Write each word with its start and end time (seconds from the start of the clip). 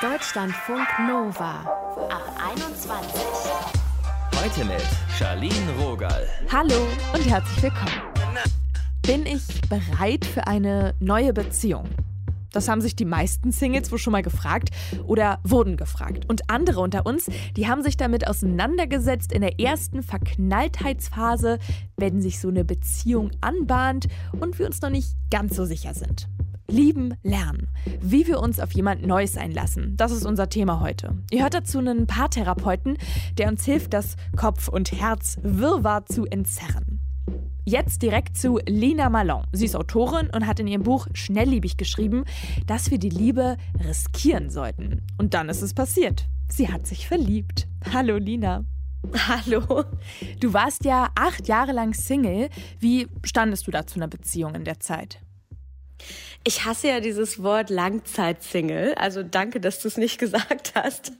Deutschlandfunk 0.00 0.86
Nova 1.06 1.60
ab 2.08 2.40
21. 2.52 3.22
Heute 4.34 4.64
mit 4.64 4.82
Charlene 5.18 5.72
Rogal. 5.80 6.26
Hallo 6.50 6.86
und 7.12 7.28
herzlich 7.28 7.62
willkommen. 7.64 8.00
Bin 9.02 9.26
ich 9.26 9.60
bereit 9.68 10.24
für 10.24 10.46
eine 10.46 10.94
neue 11.00 11.32
Beziehung? 11.32 11.88
Das 12.52 12.68
haben 12.68 12.80
sich 12.80 12.96
die 12.96 13.04
meisten 13.04 13.52
Singles 13.52 13.92
wohl 13.92 13.98
schon 13.98 14.12
mal 14.12 14.22
gefragt 14.22 14.70
oder 15.04 15.40
wurden 15.44 15.76
gefragt. 15.76 16.24
Und 16.28 16.48
andere 16.48 16.80
unter 16.80 17.04
uns, 17.04 17.26
die 17.56 17.68
haben 17.68 17.82
sich 17.82 17.96
damit 17.96 18.26
auseinandergesetzt 18.26 19.32
in 19.32 19.42
der 19.42 19.60
ersten 19.60 20.02
Verknalltheitsphase, 20.02 21.58
wenn 21.96 22.22
sich 22.22 22.40
so 22.40 22.48
eine 22.48 22.64
Beziehung 22.64 23.30
anbahnt 23.40 24.08
und 24.40 24.58
wir 24.58 24.66
uns 24.66 24.80
noch 24.80 24.90
nicht 24.90 25.14
ganz 25.30 25.56
so 25.56 25.64
sicher 25.64 25.92
sind. 25.94 26.28
Lieben 26.70 27.14
lernen. 27.22 27.68
Wie 28.02 28.26
wir 28.26 28.40
uns 28.40 28.60
auf 28.60 28.72
jemand 28.72 29.06
Neues 29.06 29.38
einlassen. 29.38 29.96
Das 29.96 30.12
ist 30.12 30.26
unser 30.26 30.50
Thema 30.50 30.80
heute. 30.80 31.16
Ihr 31.30 31.42
hört 31.42 31.54
dazu 31.54 31.78
einen 31.78 32.06
Paartherapeuten, 32.06 32.98
der 33.38 33.48
uns 33.48 33.64
hilft, 33.64 33.94
das 33.94 34.16
Kopf 34.36 34.68
und 34.68 34.92
Herz 34.92 35.38
Wirrwarr 35.42 36.04
zu 36.04 36.26
entzerren. 36.26 37.00
Jetzt 37.64 38.02
direkt 38.02 38.36
zu 38.36 38.60
Lina 38.66 39.08
Malon. 39.08 39.46
Sie 39.52 39.64
ist 39.64 39.76
Autorin 39.76 40.28
und 40.28 40.46
hat 40.46 40.60
in 40.60 40.66
ihrem 40.66 40.82
Buch 40.82 41.06
Schnellliebig 41.14 41.78
geschrieben, 41.78 42.24
dass 42.66 42.90
wir 42.90 42.98
die 42.98 43.08
Liebe 43.08 43.56
riskieren 43.82 44.50
sollten. 44.50 45.06
Und 45.16 45.32
dann 45.32 45.48
ist 45.48 45.62
es 45.62 45.72
passiert. 45.72 46.26
Sie 46.50 46.70
hat 46.70 46.86
sich 46.86 47.08
verliebt. 47.08 47.66
Hallo 47.94 48.18
Lina. 48.18 48.64
Hallo. 49.26 49.84
Du 50.40 50.52
warst 50.52 50.84
ja 50.84 51.08
acht 51.14 51.48
Jahre 51.48 51.72
lang 51.72 51.94
Single. 51.94 52.50
Wie 52.78 53.08
standest 53.24 53.66
du 53.66 53.70
da 53.70 53.86
zu 53.86 53.96
einer 53.96 54.08
Beziehung 54.08 54.54
in 54.54 54.64
der 54.64 54.80
Zeit? 54.80 55.20
Ich 56.44 56.64
hasse 56.64 56.88
ja 56.88 57.00
dieses 57.00 57.42
Wort 57.42 57.68
Langzeitsingle. 57.68 58.96
Also 58.96 59.22
danke, 59.22 59.60
dass 59.60 59.80
du 59.80 59.88
es 59.88 59.98
nicht 59.98 60.18
gesagt 60.18 60.72
hast, 60.74 61.12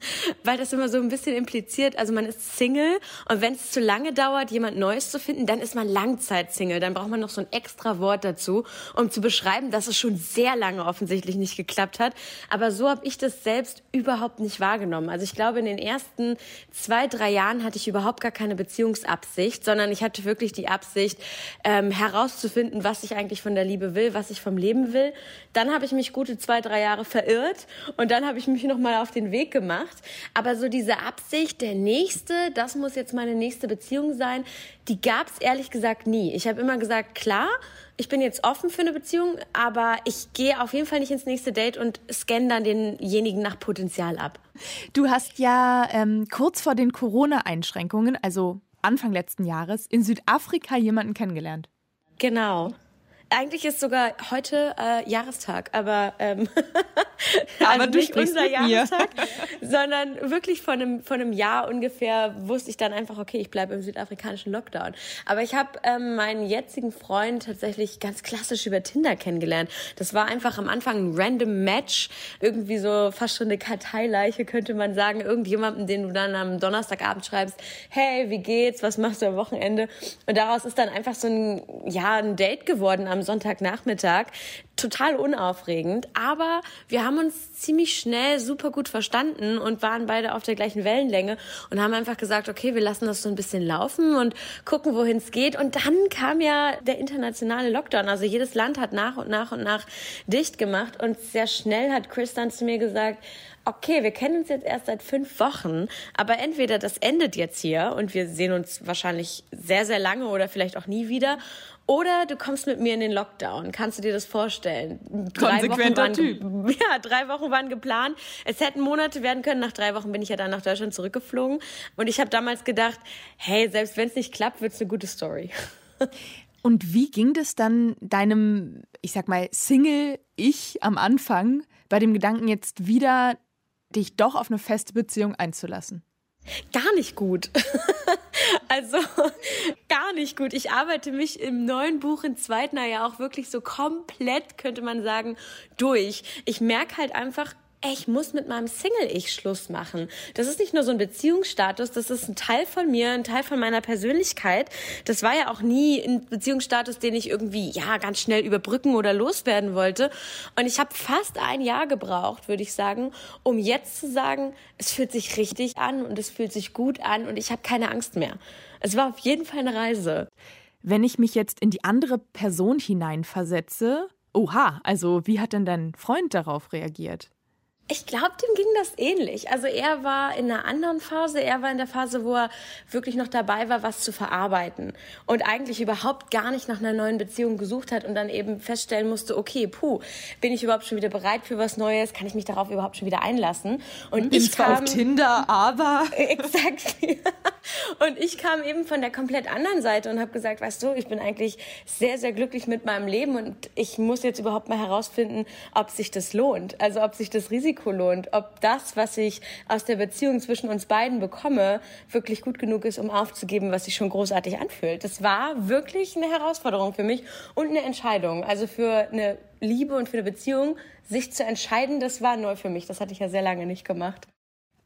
weil 0.42 0.56
das 0.56 0.72
immer 0.72 0.88
so 0.88 0.96
ein 0.96 1.10
bisschen 1.10 1.36
impliziert. 1.36 1.98
Also 1.98 2.14
man 2.14 2.24
ist 2.24 2.56
Single 2.56 2.98
und 3.28 3.40
wenn 3.42 3.52
es 3.52 3.70
zu 3.70 3.80
lange 3.80 4.14
dauert, 4.14 4.50
jemand 4.50 4.78
Neues 4.78 5.10
zu 5.10 5.18
finden, 5.18 5.44
dann 5.44 5.60
ist 5.60 5.74
man 5.74 5.86
Langzeitsingle. 5.86 6.80
Dann 6.80 6.94
braucht 6.94 7.08
man 7.08 7.20
noch 7.20 7.28
so 7.28 7.42
ein 7.42 7.46
extra 7.50 7.98
Wort 7.98 8.24
dazu, 8.24 8.64
um 8.96 9.10
zu 9.10 9.20
beschreiben, 9.20 9.70
dass 9.70 9.86
es 9.86 9.98
schon 9.98 10.16
sehr 10.16 10.56
lange 10.56 10.86
offensichtlich 10.86 11.36
nicht 11.36 11.56
geklappt 11.56 11.98
hat. 11.98 12.14
Aber 12.48 12.70
so 12.70 12.88
habe 12.88 13.04
ich 13.04 13.18
das 13.18 13.44
selbst 13.44 13.82
überhaupt 13.92 14.40
nicht 14.40 14.60
wahrgenommen. 14.60 15.10
Also 15.10 15.24
ich 15.24 15.34
glaube, 15.34 15.58
in 15.58 15.66
den 15.66 15.78
ersten 15.78 16.36
zwei, 16.72 17.06
drei 17.06 17.30
Jahren 17.30 17.64
hatte 17.64 17.76
ich 17.76 17.86
überhaupt 17.86 18.22
gar 18.22 18.32
keine 18.32 18.54
Beziehungsabsicht, 18.54 19.62
sondern 19.62 19.92
ich 19.92 20.02
hatte 20.02 20.24
wirklich 20.24 20.52
die 20.52 20.68
Absicht, 20.68 21.18
ähm, 21.64 21.90
herauszufinden, 21.90 22.82
was 22.82 23.02
ich 23.02 23.14
eigentlich 23.14 23.42
von 23.42 23.54
der 23.54 23.64
Liebe 23.64 23.94
will, 23.94 24.14
was 24.14 24.30
ich 24.30 24.40
vom 24.40 24.56
Leben 24.56 24.94
will 24.94 25.12
dann 25.52 25.72
habe 25.72 25.84
ich 25.84 25.92
mich 25.92 26.12
gute 26.12 26.38
zwei, 26.38 26.60
drei 26.60 26.80
Jahre 26.80 27.04
verirrt 27.04 27.66
und 27.96 28.10
dann 28.10 28.26
habe 28.26 28.38
ich 28.38 28.46
mich 28.46 28.64
nochmal 28.64 29.02
auf 29.02 29.10
den 29.10 29.30
Weg 29.30 29.50
gemacht. 29.50 29.96
Aber 30.34 30.56
so 30.56 30.68
diese 30.68 30.98
Absicht, 31.00 31.60
der 31.60 31.74
nächste, 31.74 32.34
das 32.54 32.74
muss 32.74 32.94
jetzt 32.94 33.14
meine 33.14 33.34
nächste 33.34 33.68
Beziehung 33.68 34.14
sein, 34.14 34.44
die 34.88 35.00
gab 35.00 35.28
es 35.28 35.38
ehrlich 35.38 35.70
gesagt 35.70 36.06
nie. 36.06 36.34
Ich 36.34 36.46
habe 36.46 36.60
immer 36.60 36.78
gesagt, 36.78 37.14
klar, 37.14 37.48
ich 37.96 38.08
bin 38.08 38.20
jetzt 38.20 38.44
offen 38.44 38.70
für 38.70 38.82
eine 38.82 38.92
Beziehung, 38.92 39.36
aber 39.52 39.96
ich 40.04 40.32
gehe 40.32 40.60
auf 40.60 40.72
jeden 40.72 40.86
Fall 40.86 41.00
nicht 41.00 41.10
ins 41.10 41.26
nächste 41.26 41.52
Date 41.52 41.76
und 41.76 42.00
scanne 42.10 42.48
dann 42.48 42.64
denjenigen 42.64 43.42
nach 43.42 43.58
Potenzial 43.58 44.18
ab. 44.18 44.38
Du 44.92 45.08
hast 45.08 45.38
ja 45.38 45.88
ähm, 45.92 46.26
kurz 46.30 46.60
vor 46.60 46.74
den 46.74 46.92
Corona-Einschränkungen, 46.92 48.16
also 48.22 48.60
Anfang 48.82 49.12
letzten 49.12 49.44
Jahres, 49.44 49.86
in 49.86 50.02
Südafrika 50.04 50.76
jemanden 50.76 51.14
kennengelernt. 51.14 51.68
Genau. 52.18 52.72
Eigentlich 53.30 53.66
ist 53.66 53.78
sogar 53.78 54.14
heute 54.30 54.74
äh, 54.78 55.08
Jahrestag, 55.08 55.68
aber, 55.72 56.14
ähm, 56.18 56.48
aber 57.60 57.82
also 57.82 57.98
nicht 57.98 58.16
unser 58.16 58.46
Jahrestag, 58.46 59.10
sondern 59.60 60.30
wirklich 60.30 60.62
von 60.62 60.74
einem, 60.80 61.02
von 61.02 61.20
einem 61.20 61.34
Jahr 61.34 61.68
ungefähr 61.68 62.34
wusste 62.38 62.70
ich 62.70 62.78
dann 62.78 62.94
einfach, 62.94 63.18
okay, 63.18 63.36
ich 63.36 63.50
bleibe 63.50 63.74
im 63.74 63.82
südafrikanischen 63.82 64.50
Lockdown. 64.50 64.94
Aber 65.26 65.42
ich 65.42 65.54
habe 65.54 65.68
ähm, 65.82 66.16
meinen 66.16 66.46
jetzigen 66.46 66.90
Freund 66.90 67.44
tatsächlich 67.44 68.00
ganz 68.00 68.22
klassisch 68.22 68.66
über 68.66 68.82
Tinder 68.82 69.14
kennengelernt. 69.14 69.70
Das 69.96 70.14
war 70.14 70.26
einfach 70.26 70.56
am 70.56 70.68
Anfang 70.68 71.10
ein 71.10 71.14
random 71.14 71.64
Match, 71.64 72.08
irgendwie 72.40 72.78
so 72.78 73.10
fast 73.10 73.36
schon 73.36 73.48
eine 73.48 73.58
Karteileiche, 73.58 74.46
könnte 74.46 74.72
man 74.72 74.94
sagen. 74.94 75.20
Irgendjemanden, 75.20 75.86
den 75.86 76.04
du 76.04 76.12
dann 76.14 76.34
am 76.34 76.60
Donnerstagabend 76.60 77.26
schreibst, 77.26 77.56
hey, 77.90 78.30
wie 78.30 78.38
geht's, 78.38 78.82
was 78.82 78.96
machst 78.96 79.20
du 79.20 79.26
am 79.26 79.36
Wochenende? 79.36 79.88
Und 80.24 80.38
daraus 80.38 80.64
ist 80.64 80.78
dann 80.78 80.88
einfach 80.88 81.14
so 81.14 81.28
ein, 81.28 81.62
ja, 81.84 82.16
ein 82.16 82.36
Date 82.36 82.64
geworden 82.64 83.06
am 83.06 83.17
am 83.18 83.22
Sonntagnachmittag. 83.22 84.26
Total 84.76 85.16
unaufregend, 85.16 86.08
aber 86.14 86.60
wir 86.86 87.04
haben 87.04 87.18
uns 87.18 87.52
ziemlich 87.52 87.98
schnell 87.98 88.38
super 88.38 88.70
gut 88.70 88.88
verstanden 88.88 89.58
und 89.58 89.82
waren 89.82 90.06
beide 90.06 90.34
auf 90.34 90.44
der 90.44 90.54
gleichen 90.54 90.84
Wellenlänge 90.84 91.36
und 91.70 91.82
haben 91.82 91.94
einfach 91.94 92.16
gesagt, 92.16 92.48
okay, 92.48 92.76
wir 92.76 92.80
lassen 92.80 93.06
das 93.06 93.22
so 93.22 93.28
ein 93.28 93.34
bisschen 93.34 93.66
laufen 93.66 94.14
und 94.14 94.34
gucken, 94.64 94.94
wohin 94.94 95.16
es 95.16 95.32
geht. 95.32 95.58
Und 95.58 95.74
dann 95.74 95.96
kam 96.10 96.40
ja 96.40 96.74
der 96.82 96.98
internationale 96.98 97.70
Lockdown. 97.70 98.08
Also 98.08 98.24
jedes 98.24 98.54
Land 98.54 98.78
hat 98.78 98.92
nach 98.92 99.16
und 99.16 99.28
nach 99.28 99.50
und 99.50 99.64
nach 99.64 99.84
dicht 100.28 100.58
gemacht 100.58 101.02
und 101.02 101.20
sehr 101.20 101.48
schnell 101.48 101.90
hat 101.90 102.08
Chris 102.08 102.34
dann 102.34 102.52
zu 102.52 102.64
mir 102.64 102.78
gesagt, 102.78 103.18
okay, 103.68 104.02
wir 104.02 104.12
kennen 104.12 104.38
uns 104.38 104.48
jetzt 104.48 104.64
erst 104.64 104.86
seit 104.86 105.02
fünf 105.02 105.38
Wochen, 105.40 105.88
aber 106.16 106.38
entweder 106.38 106.78
das 106.78 106.96
endet 106.98 107.36
jetzt 107.36 107.60
hier 107.60 107.94
und 107.96 108.14
wir 108.14 108.26
sehen 108.26 108.52
uns 108.52 108.86
wahrscheinlich 108.86 109.44
sehr, 109.52 109.84
sehr 109.84 109.98
lange 109.98 110.28
oder 110.28 110.48
vielleicht 110.48 110.76
auch 110.76 110.86
nie 110.86 111.08
wieder 111.08 111.38
oder 111.88 112.26
du 112.26 112.36
kommst 112.36 112.66
mit 112.66 112.80
mir 112.80 112.92
in 112.92 113.00
den 113.00 113.12
Lockdown. 113.12 113.72
Kannst 113.72 113.96
du 113.96 114.02
dir 114.02 114.12
das 114.12 114.26
vorstellen? 114.26 115.00
Drei 115.32 115.58
Konsequenter 115.58 116.02
waren, 116.02 116.12
Typ. 116.12 116.40
Ja, 116.80 116.98
drei 116.98 117.28
Wochen 117.28 117.50
waren 117.50 117.70
geplant. 117.70 118.14
Es 118.44 118.60
hätten 118.60 118.80
Monate 118.80 119.22
werden 119.22 119.42
können. 119.42 119.58
Nach 119.58 119.72
drei 119.72 119.94
Wochen 119.94 120.12
bin 120.12 120.20
ich 120.20 120.28
ja 120.28 120.36
dann 120.36 120.50
nach 120.50 120.60
Deutschland 120.60 120.92
zurückgeflogen. 120.92 121.60
Und 121.96 122.06
ich 122.06 122.20
habe 122.20 122.28
damals 122.28 122.64
gedacht, 122.64 123.00
hey, 123.38 123.70
selbst 123.70 123.96
wenn 123.96 124.08
es 124.08 124.14
nicht 124.14 124.34
klappt, 124.34 124.60
wird 124.60 124.74
es 124.74 124.80
eine 124.80 124.88
gute 124.88 125.06
Story. 125.06 125.50
Und 126.62 126.92
wie 126.92 127.10
ging 127.10 127.32
das 127.32 127.54
dann 127.54 127.96
deinem, 128.00 128.82
ich 129.00 129.12
sag 129.12 129.26
mal, 129.26 129.48
Single-Ich 129.50 130.82
am 130.82 130.98
Anfang 130.98 131.62
bei 131.88 131.98
dem 131.98 132.12
Gedanken, 132.12 132.48
jetzt 132.48 132.86
wieder 132.86 133.38
dich 133.96 134.16
doch 134.16 134.34
auf 134.34 134.50
eine 134.50 134.58
feste 134.58 134.92
Beziehung 134.92 135.34
einzulassen? 135.36 136.02
Gar 136.72 136.94
nicht 136.96 137.16
gut. 137.16 137.50
also 138.68 138.98
gar 139.88 140.12
nicht 140.14 140.36
gut. 140.36 140.52
Ich 140.52 140.70
arbeite 140.70 141.12
mich 141.12 141.40
im 141.40 141.64
neuen 141.64 142.00
Buch 142.00 142.24
in 142.24 142.36
Zweitner 142.36 142.86
ja 142.86 143.06
auch 143.06 143.18
wirklich 143.18 143.50
so 143.50 143.60
komplett, 143.60 144.58
könnte 144.58 144.82
man 144.82 145.02
sagen, 145.02 145.36
durch. 145.76 146.22
Ich 146.44 146.60
merke 146.60 146.96
halt 146.96 147.14
einfach, 147.14 147.54
ich 147.84 148.08
muss 148.08 148.32
mit 148.32 148.48
meinem 148.48 148.66
Single-Ich 148.66 149.32
Schluss 149.32 149.68
machen. 149.68 150.08
Das 150.34 150.48
ist 150.48 150.58
nicht 150.58 150.74
nur 150.74 150.82
so 150.82 150.90
ein 150.90 150.98
Beziehungsstatus, 150.98 151.92
das 151.92 152.10
ist 152.10 152.28
ein 152.28 152.34
Teil 152.34 152.66
von 152.66 152.90
mir, 152.90 153.12
ein 153.12 153.22
Teil 153.22 153.44
von 153.44 153.60
meiner 153.60 153.80
Persönlichkeit. 153.80 154.68
Das 155.04 155.22
war 155.22 155.36
ja 155.36 155.50
auch 155.50 155.60
nie 155.60 156.02
ein 156.02 156.26
Beziehungsstatus, 156.26 156.98
den 156.98 157.14
ich 157.14 157.30
irgendwie, 157.30 157.70
ja, 157.70 157.98
ganz 157.98 158.18
schnell 158.18 158.44
überbrücken 158.44 158.96
oder 158.96 159.12
loswerden 159.12 159.74
wollte. 159.74 160.10
Und 160.58 160.66
ich 160.66 160.80
habe 160.80 160.92
fast 160.92 161.38
ein 161.38 161.60
Jahr 161.60 161.86
gebraucht, 161.86 162.48
würde 162.48 162.64
ich 162.64 162.72
sagen, 162.72 163.12
um 163.44 163.58
jetzt 163.58 164.00
zu 164.00 164.10
sagen, 164.10 164.54
es 164.76 164.92
fühlt 164.92 165.12
sich 165.12 165.36
richtig 165.36 165.76
an 165.76 166.04
und 166.04 166.18
es 166.18 166.30
fühlt 166.30 166.52
sich 166.52 166.72
gut 166.72 167.00
an 167.00 167.28
und 167.28 167.36
ich 167.36 167.52
habe 167.52 167.62
keine 167.62 167.92
Angst 167.92 168.16
mehr. 168.16 168.38
Es 168.80 168.96
war 168.96 169.08
auf 169.08 169.18
jeden 169.20 169.44
Fall 169.44 169.60
eine 169.60 169.74
Reise. 169.74 170.28
Wenn 170.82 171.04
ich 171.04 171.18
mich 171.18 171.36
jetzt 171.36 171.60
in 171.60 171.70
die 171.70 171.84
andere 171.84 172.18
Person 172.18 172.80
hineinversetze, 172.80 174.08
oha, 174.32 174.80
also 174.82 175.26
wie 175.26 175.38
hat 175.38 175.52
denn 175.52 175.64
dein 175.64 175.94
Freund 175.94 176.34
darauf 176.34 176.72
reagiert? 176.72 177.30
Ich 177.90 178.04
glaube, 178.04 178.32
dem 178.42 178.54
ging 178.54 178.66
das 178.76 178.92
ähnlich. 178.98 179.50
Also 179.50 179.66
er 179.66 180.04
war 180.04 180.36
in 180.36 180.50
einer 180.50 180.66
anderen 180.66 181.00
Phase. 181.00 181.42
Er 181.42 181.62
war 181.62 181.70
in 181.70 181.78
der 181.78 181.86
Phase, 181.86 182.22
wo 182.22 182.34
er 182.34 182.50
wirklich 182.90 183.14
noch 183.14 183.28
dabei 183.28 183.70
war, 183.70 183.82
was 183.82 184.00
zu 184.00 184.12
verarbeiten 184.12 184.92
und 185.24 185.40
eigentlich 185.48 185.80
überhaupt 185.80 186.30
gar 186.30 186.50
nicht 186.50 186.68
nach 186.68 186.80
einer 186.80 186.92
neuen 186.92 187.16
Beziehung 187.16 187.56
gesucht 187.56 187.90
hat 187.90 188.04
und 188.04 188.14
dann 188.14 188.28
eben 188.28 188.60
feststellen 188.60 189.08
musste, 189.08 189.38
okay, 189.38 189.66
puh, 189.66 190.00
bin 190.42 190.52
ich 190.52 190.62
überhaupt 190.62 190.84
schon 190.84 190.98
wieder 190.98 191.08
bereit 191.08 191.40
für 191.44 191.56
was 191.56 191.78
Neues? 191.78 192.12
Kann 192.12 192.26
ich 192.26 192.34
mich 192.34 192.44
darauf 192.44 192.70
überhaupt 192.70 192.98
schon 192.98 193.06
wieder 193.06 193.22
einlassen? 193.22 193.82
Und 194.10 194.30
Bin 194.30 194.42
ich 194.42 194.52
kam, 194.52 194.74
auf 194.74 194.84
Tinder, 194.84 195.48
aber 195.48 196.04
exakt. 196.16 196.96
und 198.00 198.18
ich 198.18 198.36
kam 198.36 198.62
eben 198.64 198.84
von 198.84 199.00
der 199.00 199.10
komplett 199.10 199.50
anderen 199.50 199.80
Seite 199.80 200.10
und 200.10 200.20
habe 200.20 200.30
gesagt, 200.30 200.60
weißt 200.60 200.82
du, 200.82 200.92
ich 200.92 201.06
bin 201.06 201.18
eigentlich 201.18 201.56
sehr, 201.86 202.18
sehr 202.18 202.34
glücklich 202.34 202.66
mit 202.66 202.84
meinem 202.84 203.06
Leben 203.06 203.36
und 203.36 203.70
ich 203.74 203.96
muss 203.96 204.22
jetzt 204.22 204.38
überhaupt 204.38 204.68
mal 204.68 204.78
herausfinden, 204.78 205.46
ob 205.74 205.88
sich 205.88 206.10
das 206.10 206.34
lohnt. 206.34 206.78
Also 206.82 207.00
ob 207.00 207.14
sich 207.14 207.30
das 207.30 207.50
Risiko 207.50 207.77
Risiko 207.78 207.92
lohnt, 207.92 208.32
ob 208.32 208.60
das, 208.60 208.96
was 208.96 209.16
ich 209.16 209.40
aus 209.68 209.84
der 209.84 209.96
Beziehung 209.96 210.40
zwischen 210.40 210.68
uns 210.68 210.86
beiden 210.86 211.20
bekomme, 211.20 211.80
wirklich 212.10 212.42
gut 212.42 212.58
genug 212.58 212.84
ist, 212.84 212.98
um 212.98 213.10
aufzugeben, 213.10 213.70
was 213.70 213.84
sich 213.84 213.94
schon 213.94 214.08
großartig 214.08 214.58
anfühlt. 214.58 215.04
Das 215.04 215.22
war 215.22 215.68
wirklich 215.68 216.16
eine 216.16 216.26
Herausforderung 216.26 216.92
für 216.94 217.04
mich 217.04 217.22
und 217.54 217.68
eine 217.68 217.82
Entscheidung. 217.82 218.44
Also 218.44 218.66
für 218.66 219.08
eine 219.12 219.38
Liebe 219.60 219.96
und 219.96 220.08
für 220.08 220.18
eine 220.18 220.30
Beziehung, 220.30 220.76
sich 221.08 221.32
zu 221.32 221.44
entscheiden, 221.44 222.00
das 222.00 222.20
war 222.20 222.36
neu 222.36 222.56
für 222.56 222.68
mich. 222.68 222.86
Das 222.86 223.00
hatte 223.00 223.12
ich 223.12 223.18
ja 223.18 223.28
sehr 223.28 223.42
lange 223.42 223.66
nicht 223.66 223.86
gemacht. 223.86 224.26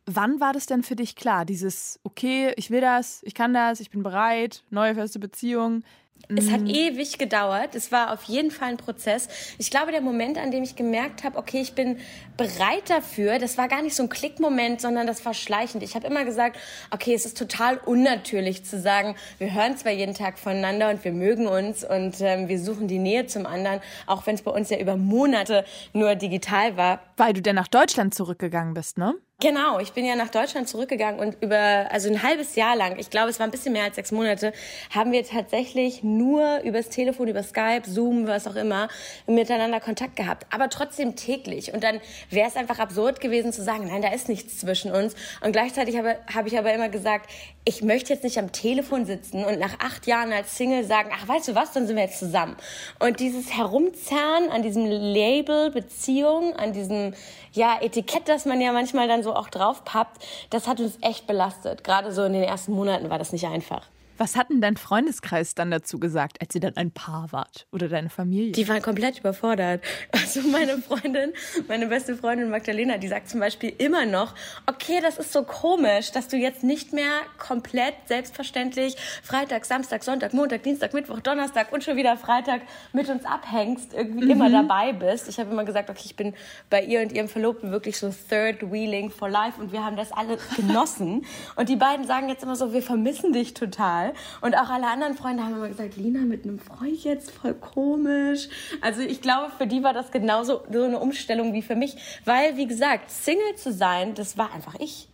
Wann 0.07 0.41
war 0.41 0.53
das 0.53 0.67
denn 0.67 0.83
für 0.83 0.97
dich 0.97 1.15
klar? 1.15 1.45
Dieses, 1.45 2.01
okay, 2.03 2.53
ich 2.57 2.71
will 2.71 2.81
das, 2.81 3.23
ich 3.23 3.35
kann 3.35 3.55
das, 3.55 3.79
ich 3.79 3.91
bin 3.91 4.03
bereit, 4.03 4.65
neue 4.71 4.95
feste 4.95 5.21
Beziehung. 5.21 5.85
Es 6.29 6.51
hat 6.51 6.63
ewig 6.63 7.19
gedauert. 7.19 7.75
Es 7.75 7.93
war 7.93 8.13
auf 8.13 8.23
jeden 8.25 8.51
Fall 8.51 8.71
ein 8.71 8.77
Prozess. 8.77 9.29
Ich 9.59 9.71
glaube, 9.71 9.93
der 9.93 10.01
Moment, 10.01 10.39
an 10.39 10.51
dem 10.51 10.63
ich 10.63 10.77
gemerkt 10.77 11.25
habe, 11.25 11.39
okay, 11.39 11.61
ich 11.61 11.75
bin 11.75 11.99
bereit 12.37 12.89
dafür, 12.89 13.39
das 13.39 13.59
war 13.59 13.69
gar 13.69 13.83
nicht 13.83 13.95
so 13.95 14.03
ein 14.03 14.09
Klickmoment, 14.09 14.81
sondern 14.81 15.07
das 15.07 15.25
war 15.25 15.35
schleichend. 15.35 15.83
Ich 15.83 15.95
habe 15.95 16.07
immer 16.07 16.25
gesagt, 16.25 16.59
okay, 16.91 17.15
es 17.15 17.27
ist 17.27 17.37
total 17.37 17.79
unnatürlich 17.79 18.65
zu 18.65 18.81
sagen, 18.81 19.17
wir 19.39 19.53
hören 19.53 19.77
zwar 19.77 19.93
jeden 19.93 20.15
Tag 20.15 20.39
voneinander 20.39 20.91
und 20.91 21.05
wir 21.05 21.13
mögen 21.13 21.47
uns 21.47 21.85
und 21.85 22.21
ähm, 22.21 22.49
wir 22.49 22.59
suchen 22.59 22.89
die 22.89 22.99
Nähe 22.99 23.27
zum 23.27 23.47
anderen, 23.47 23.81
auch 24.07 24.27
wenn 24.27 24.35
es 24.35 24.43
bei 24.43 24.51
uns 24.51 24.71
ja 24.71 24.79
über 24.79 24.97
Monate 24.97 25.65
nur 25.93 26.15
digital 26.15 26.77
war. 26.77 27.01
Weil 27.17 27.33
du 27.35 27.43
denn 27.43 27.57
nach 27.57 27.69
Deutschland 27.69 28.15
zurückgegangen 28.15 28.75
bist, 28.75 28.99
ne? 28.99 29.15
Genau, 29.43 29.81
ich 29.81 29.93
bin 29.93 30.05
ja 30.05 30.15
nach 30.15 30.29
Deutschland 30.29 30.69
zurückgegangen 30.69 31.19
und 31.19 31.43
über, 31.43 31.89
also 31.91 32.09
ein 32.09 32.23
halbes 32.23 32.55
Jahr 32.55 32.77
lang, 32.77 32.97
ich 33.01 33.11
glaube, 33.11 33.29
es 33.29 33.41
war 33.41 33.49
ein 33.49 33.51
bisschen 33.51 33.73
mehr 33.73 33.83
als 33.83 33.97
sechs 33.97 34.13
Monate, 34.13 34.53
haben 34.95 35.11
wir 35.11 35.27
tatsächlich 35.27 36.05
nur 36.05 36.61
übers 36.61 36.91
Telefon, 36.91 37.27
über 37.27 37.43
Skype, 37.43 37.83
Zoom, 37.85 38.29
was 38.29 38.47
auch 38.47 38.55
immer, 38.55 38.87
miteinander 39.27 39.81
Kontakt 39.81 40.15
gehabt. 40.15 40.47
Aber 40.53 40.69
trotzdem 40.69 41.17
täglich. 41.17 41.75
Und 41.75 41.83
dann 41.83 42.01
wäre 42.31 42.47
es 42.47 42.55
einfach 42.55 42.79
absurd 42.79 43.19
gewesen 43.19 43.53
zu 43.53 43.65
sagen, 43.65 43.89
nein, 43.89 44.01
da 44.01 44.13
ist 44.13 44.29
nichts 44.29 44.59
zwischen 44.59 44.93
uns. 44.93 45.17
Und 45.41 45.51
gleichzeitig 45.51 45.97
habe, 45.97 46.19
habe 46.33 46.47
ich 46.47 46.57
aber 46.57 46.73
immer 46.73 46.89
gesagt, 46.89 47.29
ich 47.65 47.83
möchte 47.83 48.13
jetzt 48.13 48.25
nicht 48.25 48.39
am 48.39 48.51
Telefon 48.51 49.07
sitzen 49.07 49.45
und 49.45 49.61
nach 49.61 49.79
acht 49.79 50.07
Jahren 50.07 50.33
als 50.33 50.57
Single 50.57 50.85
sagen, 50.85 51.11
ach, 51.15 51.29
weißt 51.29 51.49
du 51.49 51.55
was, 51.55 51.73
dann 51.73 51.87
sind 51.87 51.95
wir 51.95 52.03
jetzt 52.03 52.19
zusammen. 52.19 52.57
Und 52.99 53.21
dieses 53.21 53.57
Herumzerren 53.57 54.51
an 54.51 54.63
diesem 54.63 54.87
Label 54.87 55.71
Beziehung, 55.71 56.57
an 56.57 56.73
diesem, 56.73 57.15
ja, 57.53 57.79
Etikett, 57.81 58.29
das 58.29 58.47
man 58.47 58.61
ja 58.61 58.73
manchmal 58.73 59.07
dann 59.07 59.23
so 59.23 59.35
auch 59.35 59.49
drauf 59.49 59.85
pappt, 59.85 60.25
das 60.51 60.67
hat 60.67 60.81
uns 60.81 60.99
echt 61.03 61.29
belastet. 61.29 61.85
Gerade 61.85 62.13
so 62.13 62.25
in 62.25 62.33
den 62.33 62.43
ersten 62.43 62.73
Monaten 62.73 63.11
war 63.11 63.19
das 63.19 63.33
nicht 63.33 63.47
einfach. 63.47 63.92
Was 64.19 64.37
hat 64.37 64.51
denn 64.51 64.61
dein 64.61 64.77
Freundeskreis 64.77 65.55
dann 65.55 65.71
dazu 65.71 65.99
gesagt, 65.99 66.41
als 66.41 66.55
ihr 66.55 66.61
dann 66.61 66.77
ein 66.77 66.91
Paar 66.91 67.33
wart? 67.33 67.67
Oder 67.73 67.89
deine 67.89 68.11
Familie? 68.11 68.53
Die 68.53 68.69
waren 68.69 68.83
komplett 68.83 69.19
überfordert. 69.19 69.83
Also 70.13 70.49
meine 70.49 70.79
Freundin, 70.79 71.33
meine 71.69 71.87
beste 71.87 72.17
Freundin 72.17 72.51
Magdalena, 72.51 72.99
die 72.99 73.09
sagt 73.09 73.29
zum 73.29 73.41
Beispiel 73.41 73.73
immer 73.79 74.07
noch, 74.07 74.35
okay, 74.67 75.01
das 75.03 75.19
ist 75.19 75.33
so 75.33 75.43
komisch, 75.43 76.13
dass 76.13 76.29
du 76.29 76.37
jetzt 76.37 76.63
nicht 76.63 76.93
mehr 76.93 77.21
komplett 77.39 77.95
selbstverständlich 78.07 78.97
Freitag, 79.23 79.65
Samstag, 79.65 80.05
Sonntag, 80.05 80.33
Montag, 80.33 80.63
Dienstag, 80.63 80.95
Mittwoch, 80.95 81.21
Donnerstag 81.21 81.73
und 81.73 81.85
schon 81.85 81.97
wieder 81.97 82.17
Freitag 82.17 82.63
mit 82.93 83.09
uns 83.09 83.25
abhängst, 83.25 83.93
irgendwie 83.93 84.27
mhm. 84.27 84.31
immer 84.31 84.51
dabei 84.51 84.93
bist. 84.93 85.29
Ich 85.29 85.39
habe 85.39 85.51
immer 85.51 85.65
gesagt, 85.65 85.91
okay, 85.91 86.03
ich 86.05 86.17
bin 86.17 86.35
bei 86.71 86.83
ihr 86.83 87.01
und 87.01 87.13
ihrem 87.13 87.29
Verlobten 87.29 87.71
wirklich 87.71 87.99
so 87.99 88.11
Third 88.11 88.71
Wheeling 88.71 89.11
for 89.11 89.29
Life 89.29 89.61
und 89.61 89.73
wir 89.73 89.85
haben 89.85 89.97
das 89.97 90.13
alle 90.13 90.39
genossen. 90.57 91.25
und 91.57 91.69
die 91.69 91.77
beiden 91.77 92.07
sagen 92.07 92.29
jetzt 92.29 92.43
immer 92.43 92.57
so, 92.57 92.73
wir 92.73 92.83
vermissen 92.83 93.33
dich 93.33 93.55
total. 93.55 94.02
Und 94.41 94.57
auch 94.57 94.69
alle 94.71 94.87
anderen 94.87 95.15
Freunde 95.15 95.45
haben 95.45 95.55
immer 95.55 95.69
gesagt, 95.69 95.97
Lina 95.97 96.21
mit 96.21 96.45
einem 96.45 96.59
Freund 96.59 97.03
jetzt, 97.05 97.31
voll 97.31 97.55
komisch. 97.55 98.49
Also 98.81 99.01
ich 99.03 99.21
glaube, 99.21 99.53
für 99.57 99.67
die 99.67 99.83
war 99.83 99.93
das 99.93 100.11
genauso 100.11 100.63
so 100.71 100.83
eine 100.83 100.99
Umstellung 100.99 101.53
wie 101.53 101.63
für 101.63 101.77
mich. 101.77 101.97
Weil, 102.25 102.57
wie 102.57 102.67
gesagt, 102.67 103.11
Single 103.11 103.55
zu 103.57 103.73
sein, 103.73 104.15
das 104.15 104.37
war 104.37 104.53
einfach 104.53 104.75
ich. 104.79 105.09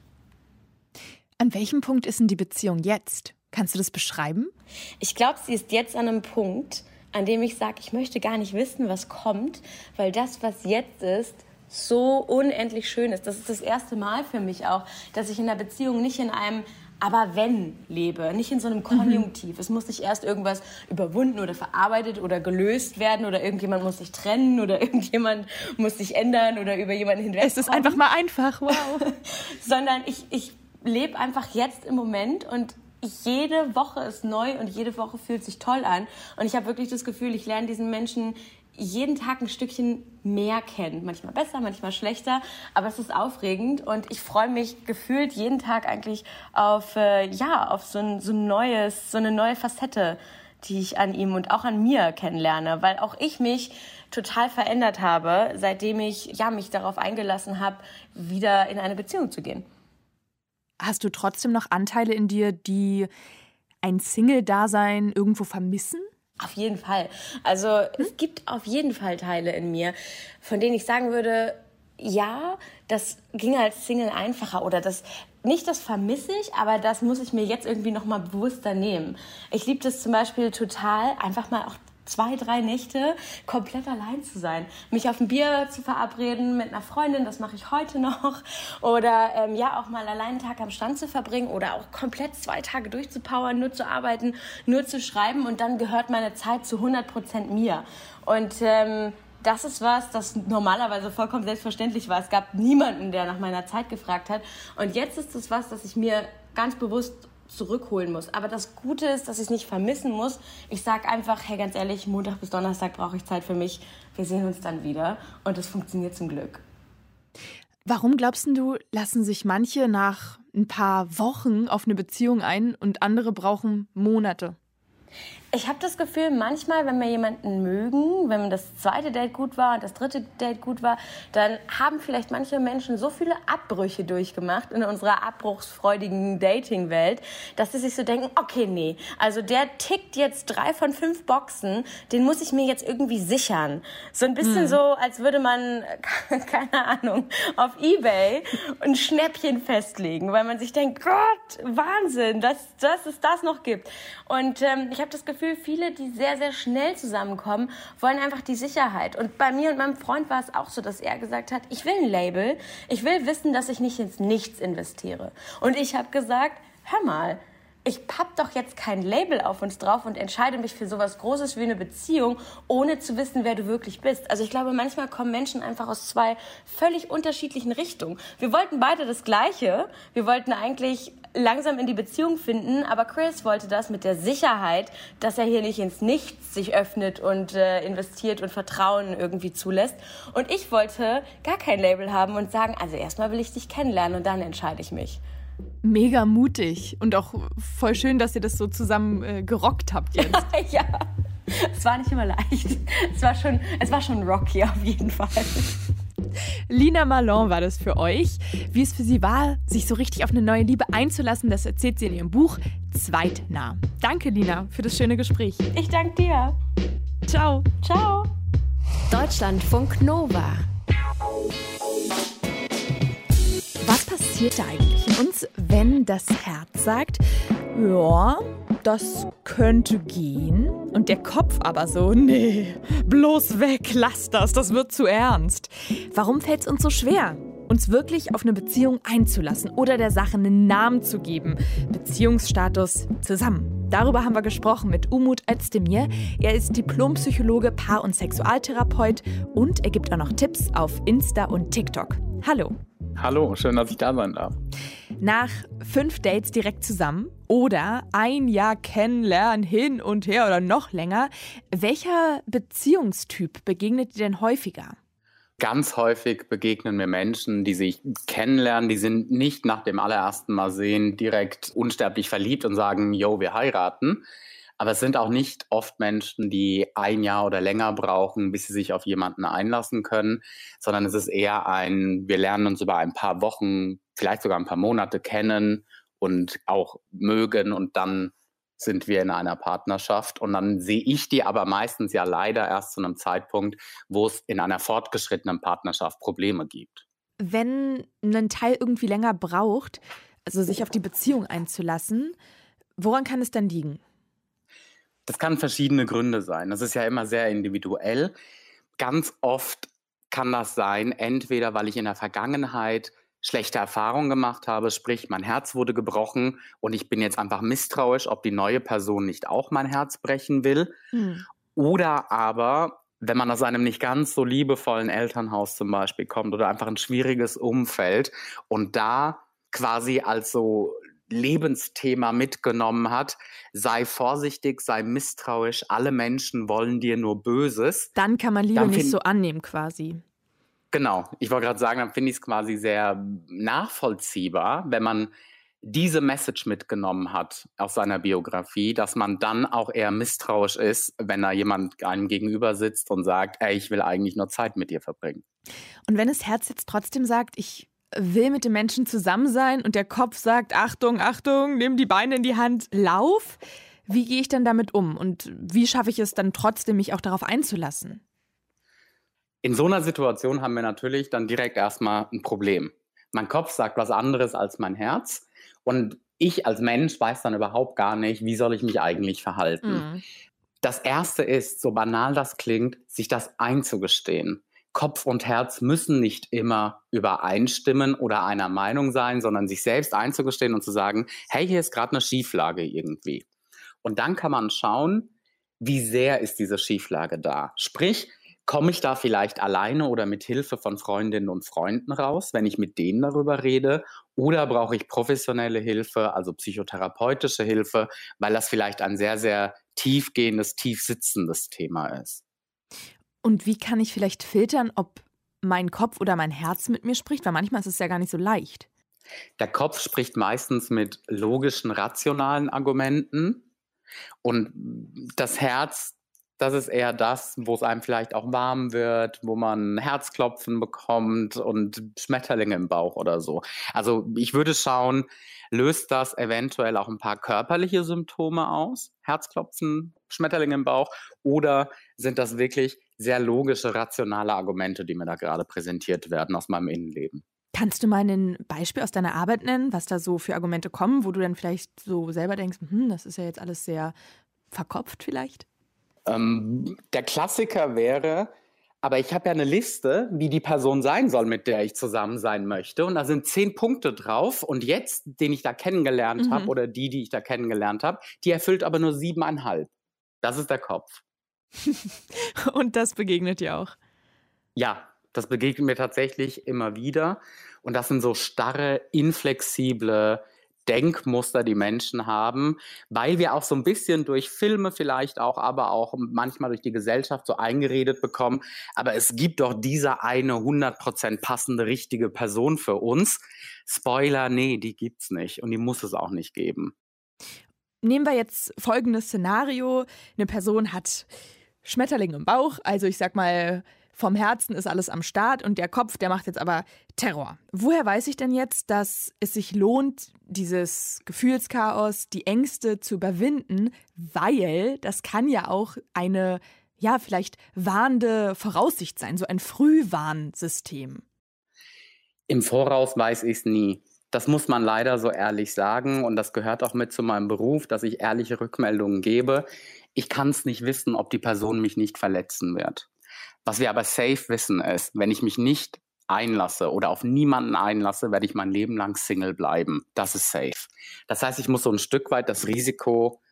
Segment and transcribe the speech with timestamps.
[1.38, 3.34] An welchem Punkt ist denn die Beziehung jetzt?
[3.50, 4.48] Kannst du das beschreiben?
[4.98, 8.36] Ich glaube, sie ist jetzt an einem Punkt, an dem ich sage, ich möchte gar
[8.36, 9.62] nicht wissen, was kommt,
[9.96, 11.34] weil das, was jetzt ist,
[11.68, 13.26] so unendlich schön ist.
[13.26, 16.30] Das ist das erste Mal für mich auch, dass ich in einer Beziehung nicht in
[16.30, 16.64] einem
[17.00, 19.54] aber wenn lebe, nicht in so einem Konjunktiv.
[19.54, 19.60] Mhm.
[19.60, 24.10] Es muss nicht erst irgendwas überwunden oder verarbeitet oder gelöst werden oder irgendjemand muss sich
[24.12, 25.46] trennen oder irgendjemand
[25.76, 27.44] muss sich ändern oder über jemanden hinweg.
[27.44, 28.74] Es ist einfach mal einfach, wow.
[29.64, 30.52] Sondern ich, ich
[30.84, 32.74] lebe einfach jetzt im Moment und
[33.24, 36.08] jede Woche ist neu und jede Woche fühlt sich toll an.
[36.36, 38.34] Und ich habe wirklich das Gefühl, ich lerne diesen Menschen
[38.78, 41.04] jeden Tag ein Stückchen mehr kennen.
[41.04, 42.40] Manchmal besser, manchmal schlechter,
[42.74, 47.68] aber es ist aufregend und ich freue mich gefühlt jeden Tag eigentlich auf, äh, ja,
[47.68, 50.18] auf so ein, so ein neues, so eine neue Facette,
[50.64, 53.72] die ich an ihm und auch an mir kennenlerne, weil auch ich mich
[54.10, 57.76] total verändert habe, seitdem ich ja, mich darauf eingelassen habe,
[58.14, 59.64] wieder in eine Beziehung zu gehen.
[60.80, 63.08] Hast du trotzdem noch Anteile in dir, die
[63.80, 66.00] ein Single-Dasein irgendwo vermissen?
[66.42, 67.08] Auf jeden Fall.
[67.42, 67.88] Also hm?
[67.98, 69.94] es gibt auf jeden Fall Teile in mir,
[70.40, 71.54] von denen ich sagen würde,
[71.98, 72.56] ja,
[72.86, 75.02] das ging als Single einfacher oder das
[75.42, 79.16] nicht das vermisse ich, aber das muss ich mir jetzt irgendwie noch mal bewusster nehmen.
[79.50, 81.76] Ich liebe das zum Beispiel total, einfach mal auch
[82.08, 83.14] zwei, drei Nächte
[83.46, 84.66] komplett allein zu sein.
[84.90, 88.42] Mich auf ein Bier zu verabreden mit einer Freundin, das mache ich heute noch.
[88.80, 92.34] Oder ähm, ja, auch mal allein einen Tag am Strand zu verbringen oder auch komplett
[92.34, 94.34] zwei Tage durchzupowern, nur zu arbeiten,
[94.66, 97.84] nur zu schreiben und dann gehört meine Zeit zu 100 Prozent mir.
[98.24, 99.12] Und ähm,
[99.42, 102.20] das ist was, das normalerweise vollkommen selbstverständlich war.
[102.20, 104.42] Es gab niemanden, der nach meiner Zeit gefragt hat.
[104.76, 108.32] Und jetzt ist es was, das ich mir ganz bewusst zurückholen muss.
[108.32, 110.38] Aber das Gute ist, dass ich es nicht vermissen muss.
[110.68, 113.80] Ich sage einfach, hey, ganz ehrlich, Montag bis Donnerstag brauche ich Zeit für mich.
[114.14, 115.18] Wir sehen uns dann wieder.
[115.44, 116.60] Und es funktioniert zum Glück.
[117.84, 123.02] Warum glaubst du, lassen sich manche nach ein paar Wochen auf eine Beziehung ein und
[123.02, 124.56] andere brauchen Monate?
[125.50, 129.74] Ich habe das Gefühl, manchmal, wenn wir jemanden mögen, wenn das zweite Date gut war
[129.76, 130.98] und das dritte Date gut war,
[131.32, 137.22] dann haben vielleicht manche Menschen so viele Abbrüche durchgemacht in unserer abbruchsfreudigen Dating-Welt,
[137.56, 141.84] dass sie sich so denken, okay, nee, also der tickt jetzt drei von fünf Boxen,
[142.12, 143.80] den muss ich mir jetzt irgendwie sichern.
[144.12, 144.68] So ein bisschen hm.
[144.68, 145.82] so, als würde man,
[146.28, 147.26] keine Ahnung,
[147.56, 148.42] auf Ebay
[148.80, 153.88] ein Schnäppchen festlegen, weil man sich denkt, Gott, Wahnsinn, dass, dass es das noch gibt.
[154.26, 158.40] Und ähm, ich habe das Gefühl, Gefühl, viele, die sehr, sehr schnell zusammenkommen, wollen einfach
[158.40, 159.16] die Sicherheit.
[159.16, 161.84] Und bei mir und meinem Freund war es auch so, dass er gesagt hat, ich
[161.84, 165.30] will ein Label, ich will wissen, dass ich nicht ins Nichts investiere.
[165.60, 167.38] Und ich habe gesagt, hör mal,
[167.84, 171.56] ich papp doch jetzt kein Label auf uns drauf und entscheide mich für sowas Großes
[171.56, 174.30] wie eine Beziehung, ohne zu wissen, wer du wirklich bist.
[174.30, 178.18] Also ich glaube, manchmal kommen Menschen einfach aus zwei völlig unterschiedlichen Richtungen.
[178.40, 179.88] Wir wollten beide das Gleiche.
[180.12, 184.90] Wir wollten eigentlich langsam in die Beziehung finden, aber Chris wollte das mit der Sicherheit,
[185.20, 189.94] dass er hier nicht ins Nichts sich öffnet und äh, investiert und Vertrauen irgendwie zulässt.
[190.34, 194.18] Und ich wollte gar kein Label haben und sagen, also erstmal will ich dich kennenlernen
[194.18, 195.20] und dann entscheide ich mich.
[195.82, 197.34] Mega mutig und auch
[197.78, 200.34] voll schön, dass ihr das so zusammen äh, gerockt habt jetzt.
[200.70, 200.84] ja,
[201.72, 202.78] es war nicht immer leicht.
[203.14, 205.28] Es war schon, es war schon rocky auf jeden Fall.
[206.68, 208.38] Lina Malon war das für euch.
[208.72, 211.98] Wie es für sie war, sich so richtig auf eine neue Liebe einzulassen, das erzählt
[211.98, 212.58] sie in ihrem Buch
[212.92, 213.76] Zweitnah.
[214.00, 215.56] Danke, Lina, für das schöne Gespräch.
[215.74, 216.54] Ich danke dir.
[217.26, 217.62] Ciao.
[217.82, 218.24] Ciao.
[219.10, 220.52] Deutschlandfunk Nova.
[223.86, 227.18] Was passiert da eigentlich in uns, wenn das Herz sagt,
[227.76, 228.38] ja,
[228.82, 230.68] das könnte gehen.
[230.68, 232.74] Und der Kopf aber so, nee,
[233.06, 235.68] bloß weg, lass das, das wird zu ernst.
[236.14, 237.36] Warum fällt es uns so schwer?
[237.68, 241.56] Uns wirklich auf eine Beziehung einzulassen oder der Sache einen Namen zu geben.
[241.92, 243.86] Beziehungsstatus zusammen.
[243.90, 246.08] Darüber haben wir gesprochen mit Umut Özdemir.
[246.40, 249.22] Er ist Diplompsychologe, Paar- und Sexualtherapeut
[249.54, 252.16] und er gibt auch noch Tipps auf Insta und TikTok.
[252.46, 252.72] Hallo.
[253.16, 254.54] Hallo, schön, dass ich da sein darf.
[255.20, 255.50] Nach
[255.84, 261.30] fünf Dates direkt zusammen oder ein Jahr kennenlernen hin und her oder noch länger,
[261.74, 264.96] welcher Beziehungstyp begegnet dir denn häufiger?
[265.60, 270.70] Ganz häufig begegnen mir Menschen, die sich kennenlernen, die sind nicht nach dem allerersten Mal
[270.70, 274.24] sehen direkt unsterblich verliebt und sagen, yo, wir heiraten.
[274.80, 278.72] Aber es sind auch nicht oft Menschen, die ein Jahr oder länger brauchen, bis sie
[278.72, 280.42] sich auf jemanden einlassen können,
[280.78, 284.66] sondern es ist eher ein, wir lernen uns über ein paar Wochen, vielleicht sogar ein
[284.66, 285.84] paar Monate kennen
[286.18, 288.32] und auch mögen und dann
[288.76, 292.92] sind wir in einer Partnerschaft und dann sehe ich die aber meistens ja leider erst
[292.94, 293.76] zu einem Zeitpunkt,
[294.08, 297.06] wo es in einer fortgeschrittenen Partnerschaft Probleme gibt.
[297.38, 300.00] Wenn ein Teil irgendwie länger braucht,
[300.44, 302.32] also sich auf die Beziehung einzulassen,
[302.96, 304.00] woran kann es dann liegen?
[305.26, 306.70] Das kann verschiedene Gründe sein.
[306.70, 308.32] Das ist ja immer sehr individuell.
[308.96, 309.88] Ganz oft
[310.30, 315.42] kann das sein, entweder weil ich in der Vergangenheit schlechte Erfahrungen gemacht habe, sprich mein
[315.42, 319.70] Herz wurde gebrochen und ich bin jetzt einfach misstrauisch, ob die neue Person nicht auch
[319.70, 320.92] mein Herz brechen will.
[321.10, 321.44] Hm.
[321.74, 326.68] Oder aber, wenn man aus einem nicht ganz so liebevollen Elternhaus zum Beispiel kommt oder
[326.68, 328.32] einfach ein schwieriges Umfeld
[328.66, 329.40] und da
[329.70, 330.94] quasi als so
[331.30, 333.36] Lebensthema mitgenommen hat,
[333.72, 338.12] sei vorsichtig, sei misstrauisch, alle Menschen wollen dir nur Böses.
[338.14, 340.22] Dann kann man Liebe nicht so annehmen quasi.
[340.90, 345.28] Genau, ich wollte gerade sagen, dann finde ich es quasi sehr nachvollziehbar, wenn man
[345.80, 351.42] diese Message mitgenommen hat aus seiner Biografie, dass man dann auch eher misstrauisch ist, wenn
[351.42, 355.00] da jemand einem gegenüber sitzt und sagt, ey, ich will eigentlich nur Zeit mit dir
[355.00, 355.44] verbringen.
[356.08, 359.94] Und wenn das Herz jetzt trotzdem sagt, ich will mit dem Menschen zusammen sein und
[359.94, 363.58] der Kopf sagt, Achtung, Achtung, nimm die Beine in die Hand, lauf,
[364.06, 367.20] wie gehe ich dann damit um und wie schaffe ich es dann trotzdem, mich auch
[367.20, 368.27] darauf einzulassen?
[369.62, 372.92] In so einer Situation haben wir natürlich dann direkt erstmal ein Problem.
[373.32, 375.46] Mein Kopf sagt was anderes als mein Herz
[375.84, 380.12] und ich als Mensch weiß dann überhaupt gar nicht, wie soll ich mich eigentlich verhalten.
[380.12, 380.22] Mhm.
[380.80, 384.62] Das Erste ist, so banal das klingt, sich das einzugestehen.
[384.92, 390.74] Kopf und Herz müssen nicht immer übereinstimmen oder einer Meinung sein, sondern sich selbst einzugestehen
[390.74, 393.46] und zu sagen, hey, hier ist gerade eine Schieflage irgendwie.
[394.02, 395.30] Und dann kann man schauen,
[395.80, 397.72] wie sehr ist diese Schieflage da.
[397.76, 398.30] Sprich,
[398.68, 402.76] komme ich da vielleicht alleine oder mit Hilfe von Freundinnen und Freunden raus, wenn ich
[402.76, 404.04] mit denen darüber rede?
[404.36, 408.08] Oder brauche ich professionelle Hilfe, also psychotherapeutische Hilfe,
[408.38, 412.44] weil das vielleicht ein sehr, sehr tiefgehendes, tief sitzendes Thema ist?
[413.42, 415.22] Und wie kann ich vielleicht filtern, ob
[415.62, 417.46] mein Kopf oder mein Herz mit mir spricht?
[417.46, 418.90] Weil manchmal ist es ja gar nicht so leicht.
[419.60, 423.72] Der Kopf spricht meistens mit logischen, rationalen Argumenten.
[424.42, 424.72] Und
[425.36, 426.17] das Herz
[426.58, 431.56] das ist eher das, wo es einem vielleicht auch warm wird, wo man Herzklopfen bekommt
[431.56, 433.62] und Schmetterlinge im Bauch oder so.
[433.94, 435.24] Also ich würde schauen,
[435.70, 439.12] löst das eventuell auch ein paar körperliche Symptome aus?
[439.22, 441.10] Herzklopfen, Schmetterlinge im Bauch?
[441.42, 446.68] Oder sind das wirklich sehr logische, rationale Argumente, die mir da gerade präsentiert werden aus
[446.68, 447.44] meinem Innenleben?
[447.72, 451.24] Kannst du mal ein Beispiel aus deiner Arbeit nennen, was da so für Argumente kommen,
[451.24, 454.14] wo du dann vielleicht so selber denkst, hm, das ist ja jetzt alles sehr
[454.70, 455.66] verkopft vielleicht?
[456.34, 458.48] Ähm, der Klassiker wäre,
[459.00, 462.38] aber ich habe ja eine Liste, wie die Person sein soll, mit der ich zusammen
[462.38, 463.04] sein möchte.
[463.04, 464.62] Und da sind zehn Punkte drauf.
[464.62, 466.50] Und jetzt, den ich da kennengelernt mhm.
[466.50, 469.88] habe, oder die, die ich da kennengelernt habe, die erfüllt aber nur siebeneinhalb.
[470.40, 471.22] Das ist der Kopf.
[472.72, 473.94] Und das begegnet dir auch?
[474.74, 477.40] Ja, das begegnet mir tatsächlich immer wieder.
[477.82, 480.42] Und das sind so starre, inflexible,
[480.88, 482.78] Denkmuster die Menschen haben,
[483.10, 486.92] weil wir auch so ein bisschen durch Filme vielleicht auch, aber auch manchmal durch die
[486.92, 488.60] Gesellschaft so eingeredet bekommen,
[488.94, 493.38] aber es gibt doch diese eine 100% passende, richtige Person für uns.
[493.86, 496.94] Spoiler, nee, die gibt's nicht und die muss es auch nicht geben.
[498.00, 500.04] Nehmen wir jetzt folgendes Szenario.
[500.36, 501.26] Eine Person hat
[501.82, 503.82] Schmetterling im Bauch, also ich sag mal,
[504.18, 506.84] vom Herzen ist alles am Start und der Kopf, der macht jetzt aber
[507.14, 507.56] Terror.
[507.70, 513.90] Woher weiß ich denn jetzt, dass es sich lohnt, dieses Gefühlschaos, die Ängste zu überwinden?
[514.16, 516.58] Weil das kann ja auch eine,
[516.96, 521.22] ja, vielleicht warnende Voraussicht sein, so ein Frühwarnsystem.
[522.48, 524.02] Im Voraus weiß ich es nie.
[524.32, 527.86] Das muss man leider so ehrlich sagen und das gehört auch mit zu meinem Beruf,
[527.86, 529.64] dass ich ehrliche Rückmeldungen gebe.
[530.14, 533.08] Ich kann es nicht wissen, ob die Person mich nicht verletzen wird.
[533.68, 538.32] Was wir aber safe wissen ist, wenn ich mich nicht einlasse oder auf niemanden einlasse,
[538.32, 540.06] werde ich mein Leben lang Single bleiben.
[540.14, 540.88] Das ist safe.
[541.26, 543.42] Das heißt, ich muss so ein Stück weit das Risiko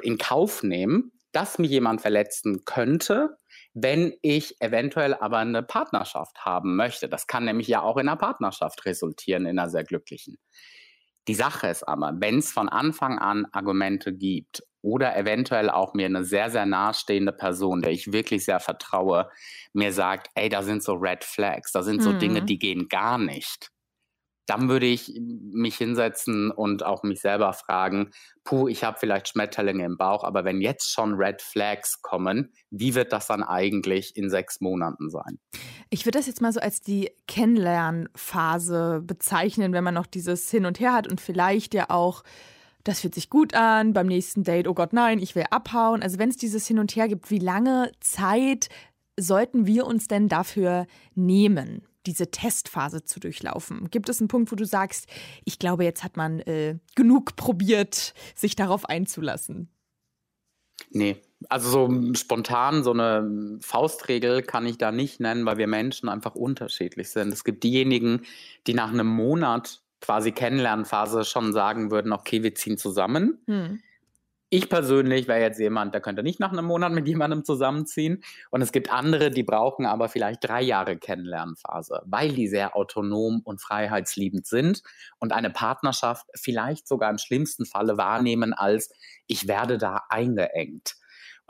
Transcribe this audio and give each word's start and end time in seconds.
in 0.00 0.16
Kauf 0.16 0.62
nehmen, 0.62 1.12
dass 1.32 1.58
mich 1.58 1.70
jemand 1.70 2.00
verletzen 2.00 2.64
könnte, 2.64 3.36
wenn 3.74 4.14
ich 4.22 4.58
eventuell 4.62 5.12
aber 5.12 5.36
eine 5.36 5.62
Partnerschaft 5.62 6.46
haben 6.46 6.74
möchte. 6.74 7.06
Das 7.06 7.26
kann 7.26 7.44
nämlich 7.44 7.68
ja 7.68 7.82
auch 7.82 7.98
in 7.98 8.08
einer 8.08 8.16
Partnerschaft 8.16 8.86
resultieren, 8.86 9.44
in 9.44 9.58
einer 9.58 9.68
sehr 9.68 9.84
glücklichen. 9.84 10.38
Die 11.28 11.34
Sache 11.34 11.68
ist 11.68 11.86
aber, 11.86 12.14
wenn 12.20 12.38
es 12.38 12.50
von 12.52 12.70
Anfang 12.70 13.18
an 13.18 13.46
Argumente 13.52 14.14
gibt 14.14 14.62
oder 14.82 15.16
eventuell 15.16 15.70
auch 15.70 15.94
mir 15.94 16.06
eine 16.06 16.24
sehr, 16.24 16.50
sehr 16.50 16.66
nahestehende 16.66 17.32
Person, 17.32 17.82
der 17.82 17.92
ich 17.92 18.12
wirklich 18.12 18.44
sehr 18.44 18.60
vertraue, 18.60 19.30
mir 19.72 19.92
sagt, 19.92 20.28
ey, 20.34 20.48
da 20.48 20.62
sind 20.62 20.82
so 20.82 20.94
Red 20.94 21.24
Flags, 21.24 21.72
da 21.72 21.82
sind 21.82 22.02
so 22.02 22.12
mhm. 22.12 22.18
Dinge, 22.18 22.42
die 22.42 22.58
gehen 22.58 22.88
gar 22.88 23.18
nicht 23.18 23.70
dann 24.48 24.70
würde 24.70 24.86
ich 24.86 25.20
mich 25.20 25.76
hinsetzen 25.76 26.50
und 26.50 26.82
auch 26.82 27.02
mich 27.02 27.20
selber 27.20 27.52
fragen, 27.52 28.10
puh, 28.44 28.66
ich 28.66 28.82
habe 28.82 28.96
vielleicht 28.98 29.28
Schmetterlinge 29.28 29.84
im 29.84 29.98
Bauch, 29.98 30.24
aber 30.24 30.44
wenn 30.46 30.62
jetzt 30.62 30.90
schon 30.90 31.14
Red 31.14 31.42
Flags 31.42 32.00
kommen, 32.00 32.50
wie 32.70 32.94
wird 32.94 33.12
das 33.12 33.26
dann 33.26 33.42
eigentlich 33.42 34.16
in 34.16 34.30
sechs 34.30 34.62
Monaten 34.62 35.10
sein? 35.10 35.38
Ich 35.90 36.06
würde 36.06 36.18
das 36.18 36.26
jetzt 36.26 36.40
mal 36.40 36.52
so 36.52 36.60
als 36.60 36.80
die 36.80 37.10
Kennenlernphase 37.26 39.02
bezeichnen, 39.04 39.74
wenn 39.74 39.84
man 39.84 39.94
noch 39.94 40.06
dieses 40.06 40.50
Hin 40.50 40.64
und 40.64 40.80
Her 40.80 40.94
hat 40.94 41.08
und 41.08 41.20
vielleicht 41.20 41.74
ja 41.74 41.90
auch 41.90 42.22
das 42.84 43.00
fühlt 43.00 43.14
sich 43.14 43.30
gut 43.30 43.54
an, 43.54 43.92
beim 43.92 44.06
nächsten 44.06 44.44
Date, 44.44 44.68
oh 44.68 44.74
Gott, 44.74 44.92
nein, 44.92 45.18
ich 45.18 45.34
will 45.34 45.44
abhauen. 45.50 46.02
Also 46.02 46.18
wenn 46.18 46.30
es 46.30 46.36
dieses 46.36 46.66
Hin 46.66 46.78
und 46.78 46.94
Her 46.96 47.08
gibt, 47.08 47.30
wie 47.30 47.38
lange 47.38 47.92
Zeit 48.00 48.68
sollten 49.18 49.66
wir 49.66 49.86
uns 49.86 50.08
denn 50.08 50.28
dafür 50.28 50.86
nehmen? 51.14 51.82
diese 52.06 52.30
Testphase 52.30 53.04
zu 53.04 53.20
durchlaufen? 53.20 53.90
Gibt 53.90 54.08
es 54.08 54.20
einen 54.20 54.28
Punkt, 54.28 54.50
wo 54.50 54.56
du 54.56 54.64
sagst, 54.64 55.06
ich 55.44 55.58
glaube, 55.58 55.84
jetzt 55.84 56.02
hat 56.02 56.16
man 56.16 56.40
äh, 56.40 56.78
genug 56.96 57.36
probiert, 57.36 58.14
sich 58.34 58.56
darauf 58.56 58.86
einzulassen? 58.86 59.68
Nee, 60.90 61.16
also 61.48 61.70
so 61.70 62.14
spontan 62.14 62.82
so 62.82 62.92
eine 62.92 63.58
Faustregel 63.60 64.42
kann 64.42 64.66
ich 64.66 64.78
da 64.78 64.90
nicht 64.90 65.20
nennen, 65.20 65.44
weil 65.44 65.58
wir 65.58 65.66
Menschen 65.66 66.08
einfach 66.08 66.34
unterschiedlich 66.34 67.10
sind. 67.10 67.32
Es 67.32 67.44
gibt 67.44 67.62
diejenigen, 67.62 68.22
die 68.66 68.74
nach 68.74 68.90
einem 68.90 69.08
Monat 69.08 69.82
quasi 70.00 70.32
Kennenlernphase 70.32 71.24
schon 71.24 71.52
sagen 71.52 71.90
würden, 71.90 72.12
okay, 72.12 72.42
wir 72.42 72.54
ziehen 72.54 72.78
zusammen. 72.78 73.42
Hm. 73.46 73.80
Ich 74.50 74.70
persönlich 74.70 75.28
wäre 75.28 75.42
jetzt 75.42 75.60
jemand, 75.60 75.92
der 75.92 76.00
könnte 76.00 76.22
nicht 76.22 76.40
nach 76.40 76.52
einem 76.52 76.64
Monat 76.64 76.92
mit 76.92 77.06
jemandem 77.06 77.44
zusammenziehen. 77.44 78.24
Und 78.50 78.62
es 78.62 78.72
gibt 78.72 78.90
andere, 78.90 79.30
die 79.30 79.42
brauchen 79.42 79.84
aber 79.84 80.08
vielleicht 80.08 80.48
drei 80.48 80.62
Jahre 80.62 80.96
Kennenlernphase, 80.96 82.00
weil 82.06 82.32
die 82.32 82.48
sehr 82.48 82.74
autonom 82.74 83.42
und 83.44 83.60
freiheitsliebend 83.60 84.46
sind 84.46 84.82
und 85.18 85.34
eine 85.34 85.50
Partnerschaft 85.50 86.26
vielleicht 86.34 86.88
sogar 86.88 87.10
im 87.10 87.18
schlimmsten 87.18 87.66
Falle 87.66 87.98
wahrnehmen 87.98 88.54
als, 88.54 88.90
ich 89.26 89.48
werde 89.48 89.76
da 89.76 90.04
eingeengt. 90.08 90.97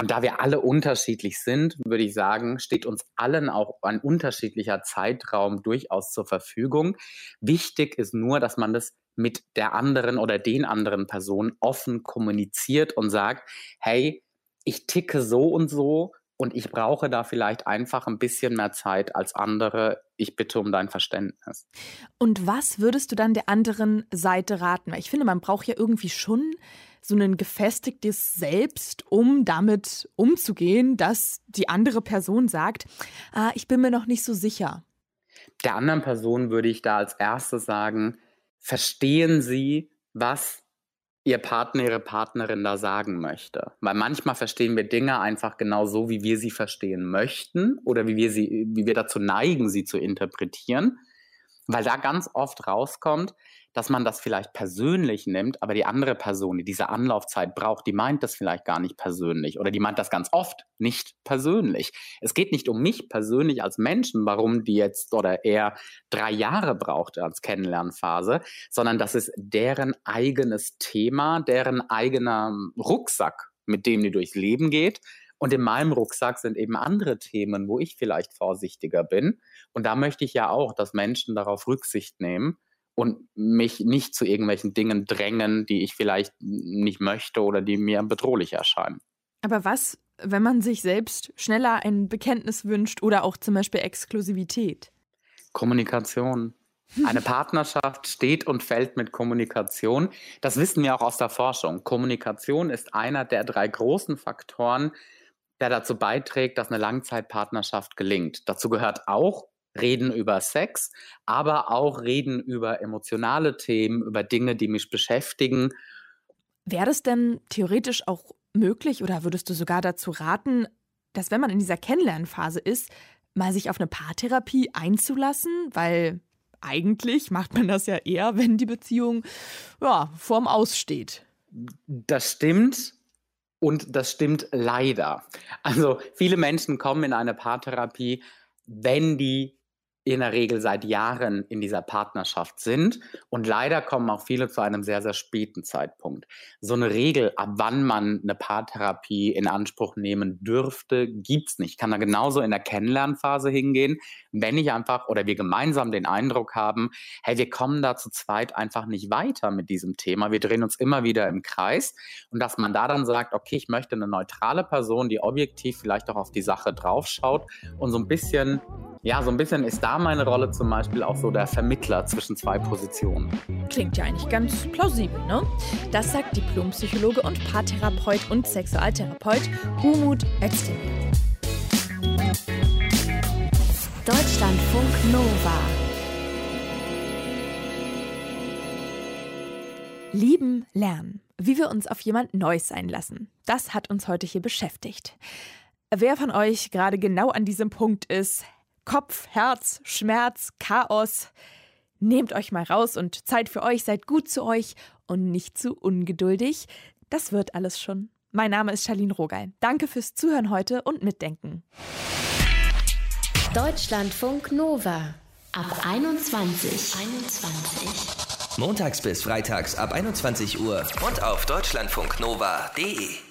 Und 0.00 0.12
da 0.12 0.22
wir 0.22 0.40
alle 0.40 0.60
unterschiedlich 0.60 1.40
sind, 1.40 1.76
würde 1.84 2.04
ich 2.04 2.14
sagen, 2.14 2.60
steht 2.60 2.86
uns 2.86 3.04
allen 3.16 3.48
auch 3.48 3.78
ein 3.82 3.98
unterschiedlicher 3.98 4.82
Zeitraum 4.82 5.62
durchaus 5.62 6.12
zur 6.12 6.24
Verfügung. 6.24 6.96
Wichtig 7.40 7.98
ist 7.98 8.14
nur, 8.14 8.38
dass 8.38 8.56
man 8.56 8.72
das 8.72 8.94
mit 9.16 9.42
der 9.56 9.74
anderen 9.74 10.18
oder 10.18 10.38
den 10.38 10.64
anderen 10.64 11.08
Personen 11.08 11.52
offen 11.58 12.04
kommuniziert 12.04 12.96
und 12.96 13.10
sagt, 13.10 13.50
hey, 13.80 14.22
ich 14.64 14.86
ticke 14.86 15.20
so 15.20 15.48
und 15.48 15.68
so 15.68 16.12
und 16.36 16.54
ich 16.54 16.70
brauche 16.70 17.10
da 17.10 17.24
vielleicht 17.24 17.66
einfach 17.66 18.06
ein 18.06 18.20
bisschen 18.20 18.54
mehr 18.54 18.70
Zeit 18.70 19.16
als 19.16 19.34
andere. 19.34 20.00
Ich 20.16 20.36
bitte 20.36 20.60
um 20.60 20.70
dein 20.70 20.88
Verständnis. 20.88 21.66
Und 22.18 22.46
was 22.46 22.78
würdest 22.78 23.10
du 23.10 23.16
dann 23.16 23.34
der 23.34 23.48
anderen 23.48 24.06
Seite 24.14 24.60
raten? 24.60 24.94
ich 24.94 25.10
finde, 25.10 25.26
man 25.26 25.40
braucht 25.40 25.66
ja 25.66 25.74
irgendwie 25.76 26.10
schon 26.10 26.54
so 27.00 27.16
ein 27.16 27.36
gefestigtes 27.36 28.34
Selbst, 28.34 29.04
um 29.10 29.44
damit 29.44 30.08
umzugehen, 30.16 30.96
dass 30.96 31.42
die 31.46 31.68
andere 31.68 32.02
Person 32.02 32.48
sagt, 32.48 32.84
ah, 33.32 33.50
ich 33.54 33.68
bin 33.68 33.80
mir 33.80 33.90
noch 33.90 34.06
nicht 34.06 34.24
so 34.24 34.34
sicher. 34.34 34.84
Der 35.64 35.74
anderen 35.74 36.02
Person 36.02 36.50
würde 36.50 36.68
ich 36.68 36.82
da 36.82 36.98
als 36.98 37.14
erstes 37.14 37.64
sagen, 37.64 38.18
verstehen 38.58 39.42
Sie, 39.42 39.90
was 40.12 40.62
Ihr 41.24 41.38
Partner, 41.38 41.84
Ihre 41.84 42.00
Partnerin 42.00 42.64
da 42.64 42.78
sagen 42.78 43.20
möchte. 43.20 43.72
Weil 43.80 43.94
manchmal 43.94 44.34
verstehen 44.34 44.76
wir 44.76 44.88
Dinge 44.88 45.20
einfach 45.20 45.56
genau 45.56 45.84
so, 45.84 46.08
wie 46.08 46.22
wir 46.22 46.38
sie 46.38 46.50
verstehen 46.50 47.04
möchten 47.04 47.78
oder 47.84 48.06
wie 48.06 48.16
wir, 48.16 48.30
sie, 48.30 48.66
wie 48.70 48.86
wir 48.86 48.94
dazu 48.94 49.18
neigen, 49.18 49.68
sie 49.68 49.84
zu 49.84 49.98
interpretieren. 49.98 50.98
Weil 51.66 51.84
da 51.84 51.96
ganz 51.96 52.30
oft 52.32 52.66
rauskommt, 52.66 53.34
dass 53.74 53.90
man 53.90 54.04
das 54.04 54.20
vielleicht 54.20 54.52
persönlich 54.52 55.26
nimmt, 55.26 55.62
aber 55.62 55.74
die 55.74 55.84
andere 55.84 56.14
Person, 56.14 56.58
die 56.58 56.64
diese 56.64 56.88
Anlaufzeit 56.88 57.54
braucht, 57.54 57.86
die 57.86 57.92
meint 57.92 58.22
das 58.22 58.34
vielleicht 58.34 58.64
gar 58.64 58.80
nicht 58.80 58.96
persönlich 58.96 59.60
oder 59.60 59.70
die 59.70 59.80
meint 59.80 59.98
das 59.98 60.10
ganz 60.10 60.28
oft 60.32 60.64
nicht 60.78 61.14
persönlich. 61.24 61.92
Es 62.20 62.34
geht 62.34 62.52
nicht 62.52 62.68
um 62.68 62.80
mich 62.80 63.08
persönlich 63.08 63.62
als 63.62 63.78
Menschen, 63.78 64.24
warum 64.26 64.64
die 64.64 64.74
jetzt 64.74 65.12
oder 65.12 65.44
er 65.44 65.76
drei 66.10 66.30
Jahre 66.30 66.74
braucht 66.74 67.18
als 67.18 67.42
Kennenlernphase, 67.42 68.40
sondern 68.70 68.98
das 68.98 69.14
ist 69.14 69.32
deren 69.36 69.94
eigenes 70.04 70.78
Thema, 70.78 71.40
deren 71.40 71.80
eigener 71.90 72.56
Rucksack, 72.78 73.50
mit 73.66 73.86
dem 73.86 74.02
die 74.02 74.10
durchs 74.10 74.34
Leben 74.34 74.70
geht. 74.70 75.00
Und 75.38 75.52
in 75.52 75.60
meinem 75.60 75.92
Rucksack 75.92 76.40
sind 76.40 76.56
eben 76.56 76.76
andere 76.76 77.18
Themen, 77.18 77.68
wo 77.68 77.78
ich 77.78 77.96
vielleicht 77.96 78.36
vorsichtiger 78.36 79.04
bin. 79.04 79.40
Und 79.72 79.86
da 79.86 79.94
möchte 79.94 80.24
ich 80.24 80.34
ja 80.34 80.50
auch, 80.50 80.72
dass 80.74 80.94
Menschen 80.94 81.36
darauf 81.36 81.68
Rücksicht 81.68 82.20
nehmen 82.20 82.58
und 82.98 83.28
mich 83.36 83.78
nicht 83.78 84.16
zu 84.16 84.24
irgendwelchen 84.24 84.74
Dingen 84.74 85.04
drängen, 85.04 85.66
die 85.66 85.84
ich 85.84 85.94
vielleicht 85.94 86.32
nicht 86.40 87.00
möchte 87.00 87.42
oder 87.42 87.62
die 87.62 87.76
mir 87.76 88.02
bedrohlich 88.02 88.54
erscheinen. 88.54 88.98
Aber 89.40 89.64
was, 89.64 89.98
wenn 90.20 90.42
man 90.42 90.62
sich 90.62 90.82
selbst 90.82 91.32
schneller 91.36 91.84
ein 91.84 92.08
Bekenntnis 92.08 92.64
wünscht 92.64 93.00
oder 93.04 93.22
auch 93.22 93.36
zum 93.36 93.54
Beispiel 93.54 93.82
Exklusivität? 93.82 94.90
Kommunikation. 95.52 96.54
Eine 97.06 97.20
Partnerschaft 97.20 98.08
steht 98.08 98.48
und 98.48 98.64
fällt 98.64 98.96
mit 98.96 99.12
Kommunikation. 99.12 100.08
Das 100.40 100.56
wissen 100.56 100.82
wir 100.82 100.96
auch 100.96 101.02
aus 101.02 101.18
der 101.18 101.28
Forschung. 101.28 101.84
Kommunikation 101.84 102.68
ist 102.68 102.94
einer 102.94 103.24
der 103.24 103.44
drei 103.44 103.68
großen 103.68 104.16
Faktoren, 104.16 104.90
der 105.60 105.68
dazu 105.68 105.94
beiträgt, 105.96 106.58
dass 106.58 106.68
eine 106.68 106.78
Langzeitpartnerschaft 106.78 107.96
gelingt. 107.96 108.48
Dazu 108.48 108.68
gehört 108.68 109.06
auch 109.06 109.44
reden 109.80 110.12
über 110.12 110.40
Sex, 110.40 110.90
aber 111.26 111.70
auch 111.70 112.02
reden 112.02 112.40
über 112.40 112.80
emotionale 112.80 113.56
Themen, 113.56 114.02
über 114.02 114.22
Dinge, 114.22 114.56
die 114.56 114.68
mich 114.68 114.90
beschäftigen. 114.90 115.70
Wäre 116.64 116.86
das 116.86 117.02
denn 117.02 117.40
theoretisch 117.48 118.06
auch 118.06 118.34
möglich 118.54 119.02
oder 119.02 119.24
würdest 119.24 119.48
du 119.50 119.54
sogar 119.54 119.80
dazu 119.80 120.10
raten, 120.10 120.66
dass 121.12 121.30
wenn 121.30 121.40
man 121.40 121.50
in 121.50 121.58
dieser 121.58 121.76
Kennenlernphase 121.76 122.60
ist, 122.60 122.90
mal 123.34 123.52
sich 123.52 123.70
auf 123.70 123.80
eine 123.80 123.86
Paartherapie 123.86 124.70
einzulassen, 124.74 125.52
weil 125.72 126.20
eigentlich 126.60 127.30
macht 127.30 127.54
man 127.54 127.68
das 127.68 127.86
ja 127.86 127.96
eher, 127.96 128.36
wenn 128.36 128.58
die 128.58 128.66
Beziehung 128.66 129.24
ja, 129.80 130.12
vorm 130.16 130.46
Aussteht. 130.46 131.24
Das 131.86 132.32
stimmt. 132.32 132.94
Und 133.60 133.96
das 133.96 134.12
stimmt 134.12 134.46
leider. 134.52 135.24
Also 135.64 135.98
viele 136.14 136.36
Menschen 136.36 136.78
kommen 136.78 137.02
in 137.02 137.12
eine 137.12 137.34
Paartherapie, 137.34 138.22
wenn 138.66 139.18
die 139.18 139.57
in 140.12 140.20
der 140.20 140.32
Regel 140.32 140.60
seit 140.60 140.84
Jahren 140.84 141.44
in 141.48 141.60
dieser 141.60 141.82
Partnerschaft 141.82 142.60
sind. 142.60 143.00
Und 143.28 143.46
leider 143.46 143.80
kommen 143.80 144.08
auch 144.10 144.24
viele 144.24 144.48
zu 144.48 144.60
einem 144.60 144.82
sehr, 144.82 145.02
sehr 145.02 145.12
späten 145.12 145.64
Zeitpunkt. 145.64 146.26
So 146.60 146.74
eine 146.74 146.90
Regel, 146.90 147.32
ab 147.36 147.50
wann 147.54 147.84
man 147.84 148.20
eine 148.22 148.34
Paartherapie 148.34 149.32
in 149.32 149.46
Anspruch 149.46 149.96
nehmen 149.96 150.38
dürfte, 150.42 151.08
gibt 151.08 151.50
es 151.50 151.58
nicht. 151.58 151.72
Ich 151.72 151.76
kann 151.76 151.90
da 151.90 151.96
genauso 151.96 152.40
in 152.40 152.50
der 152.50 152.60
Kennenlernphase 152.60 153.50
hingehen, 153.50 153.98
wenn 154.32 154.58
ich 154.58 154.72
einfach 154.72 155.08
oder 155.08 155.26
wir 155.26 155.34
gemeinsam 155.34 155.92
den 155.92 156.06
Eindruck 156.06 156.54
haben, 156.54 156.90
hey, 157.22 157.36
wir 157.38 157.50
kommen 157.50 157.82
da 157.82 157.96
zu 157.96 158.10
zweit 158.10 158.56
einfach 158.56 158.86
nicht 158.86 159.10
weiter 159.10 159.50
mit 159.50 159.68
diesem 159.68 159.96
Thema. 159.96 160.30
Wir 160.30 160.40
drehen 160.40 160.62
uns 160.62 160.76
immer 160.76 161.04
wieder 161.04 161.28
im 161.28 161.42
Kreis. 161.42 161.94
Und 162.30 162.40
dass 162.40 162.58
man 162.58 162.72
da 162.72 162.88
dann 162.88 163.06
sagt, 163.06 163.34
okay, 163.34 163.56
ich 163.56 163.68
möchte 163.68 163.96
eine 163.96 164.08
neutrale 164.08 164.64
Person, 164.64 165.08
die 165.08 165.20
objektiv 165.20 165.78
vielleicht 165.78 166.08
auch 166.10 166.16
auf 166.16 166.30
die 166.30 166.42
Sache 166.42 166.72
draufschaut 166.72 167.46
und 167.78 167.90
so 167.90 167.98
ein 167.98 168.08
bisschen 168.08 168.60
ja, 169.02 169.22
so 169.22 169.30
ein 169.30 169.36
bisschen 169.36 169.64
ist 169.64 169.82
da 169.82 169.97
meine 169.98 170.24
Rolle 170.24 170.50
zum 170.50 170.70
Beispiel 170.70 171.02
auch 171.02 171.16
so 171.16 171.30
der 171.30 171.46
Vermittler 171.46 172.06
zwischen 172.06 172.36
zwei 172.36 172.58
Positionen. 172.58 173.30
Klingt 173.68 173.96
ja 173.96 174.04
eigentlich 174.04 174.28
ganz 174.28 174.66
plausibel, 174.68 175.18
ne? 175.26 175.42
Das 175.92 176.12
sagt 176.12 176.36
Diplompsychologe 176.36 177.22
und 177.22 177.38
Paartherapeut 177.50 178.30
und 178.30 178.46
Sexualtherapeut 178.46 179.42
Umut 179.82 180.24
Özdemir. 180.42 181.10
Deutschlandfunk 184.06 185.12
Nova. 185.12 185.58
Lieben 190.12 190.66
lernen. 190.72 191.20
Wie 191.36 191.58
wir 191.58 191.68
uns 191.68 191.86
auf 191.86 192.00
jemand 192.00 192.34
Neues 192.34 192.72
einlassen. 192.72 193.30
Das 193.46 193.74
hat 193.74 193.90
uns 193.90 194.08
heute 194.08 194.26
hier 194.26 194.40
beschäftigt. 194.42 195.16
Wer 195.94 196.16
von 196.16 196.30
euch 196.30 196.70
gerade 196.70 196.98
genau 196.98 197.28
an 197.28 197.44
diesem 197.44 197.70
Punkt 197.70 198.06
ist, 198.06 198.44
Kopf, 198.88 199.26
Herz, 199.28 199.80
Schmerz, 199.84 200.48
Chaos. 200.58 201.28
Nehmt 202.00 202.32
euch 202.32 202.52
mal 202.52 202.62
raus 202.62 202.96
und 202.96 203.28
Zeit 203.28 203.50
für 203.50 203.62
euch, 203.62 203.84
seid 203.84 204.06
gut 204.06 204.30
zu 204.30 204.42
euch 204.44 204.76
und 205.06 205.30
nicht 205.30 205.58
zu 205.58 205.74
ungeduldig. 205.74 206.66
Das 207.10 207.30
wird 207.30 207.54
alles 207.54 207.78
schon. 207.78 208.08
Mein 208.32 208.50
Name 208.50 208.72
ist 208.72 208.84
Charlene 208.84 209.12
Rogal. 209.12 209.52
Danke 209.60 209.88
fürs 209.88 210.14
Zuhören 210.14 210.48
heute 210.48 210.80
und 210.82 211.02
Mitdenken. 211.02 211.62
Deutschlandfunk 213.52 214.52
Nova. 214.52 215.14
Ab 215.52 215.84
21. 215.86 216.94
21. 216.98 218.58
Montags 218.58 219.02
bis 219.02 219.22
freitags 219.22 219.74
ab 219.74 219.92
21 219.92 220.60
Uhr 220.60 220.86
und 221.06 221.22
auf 221.22 221.44
deutschlandfunknova.de. 221.44 223.27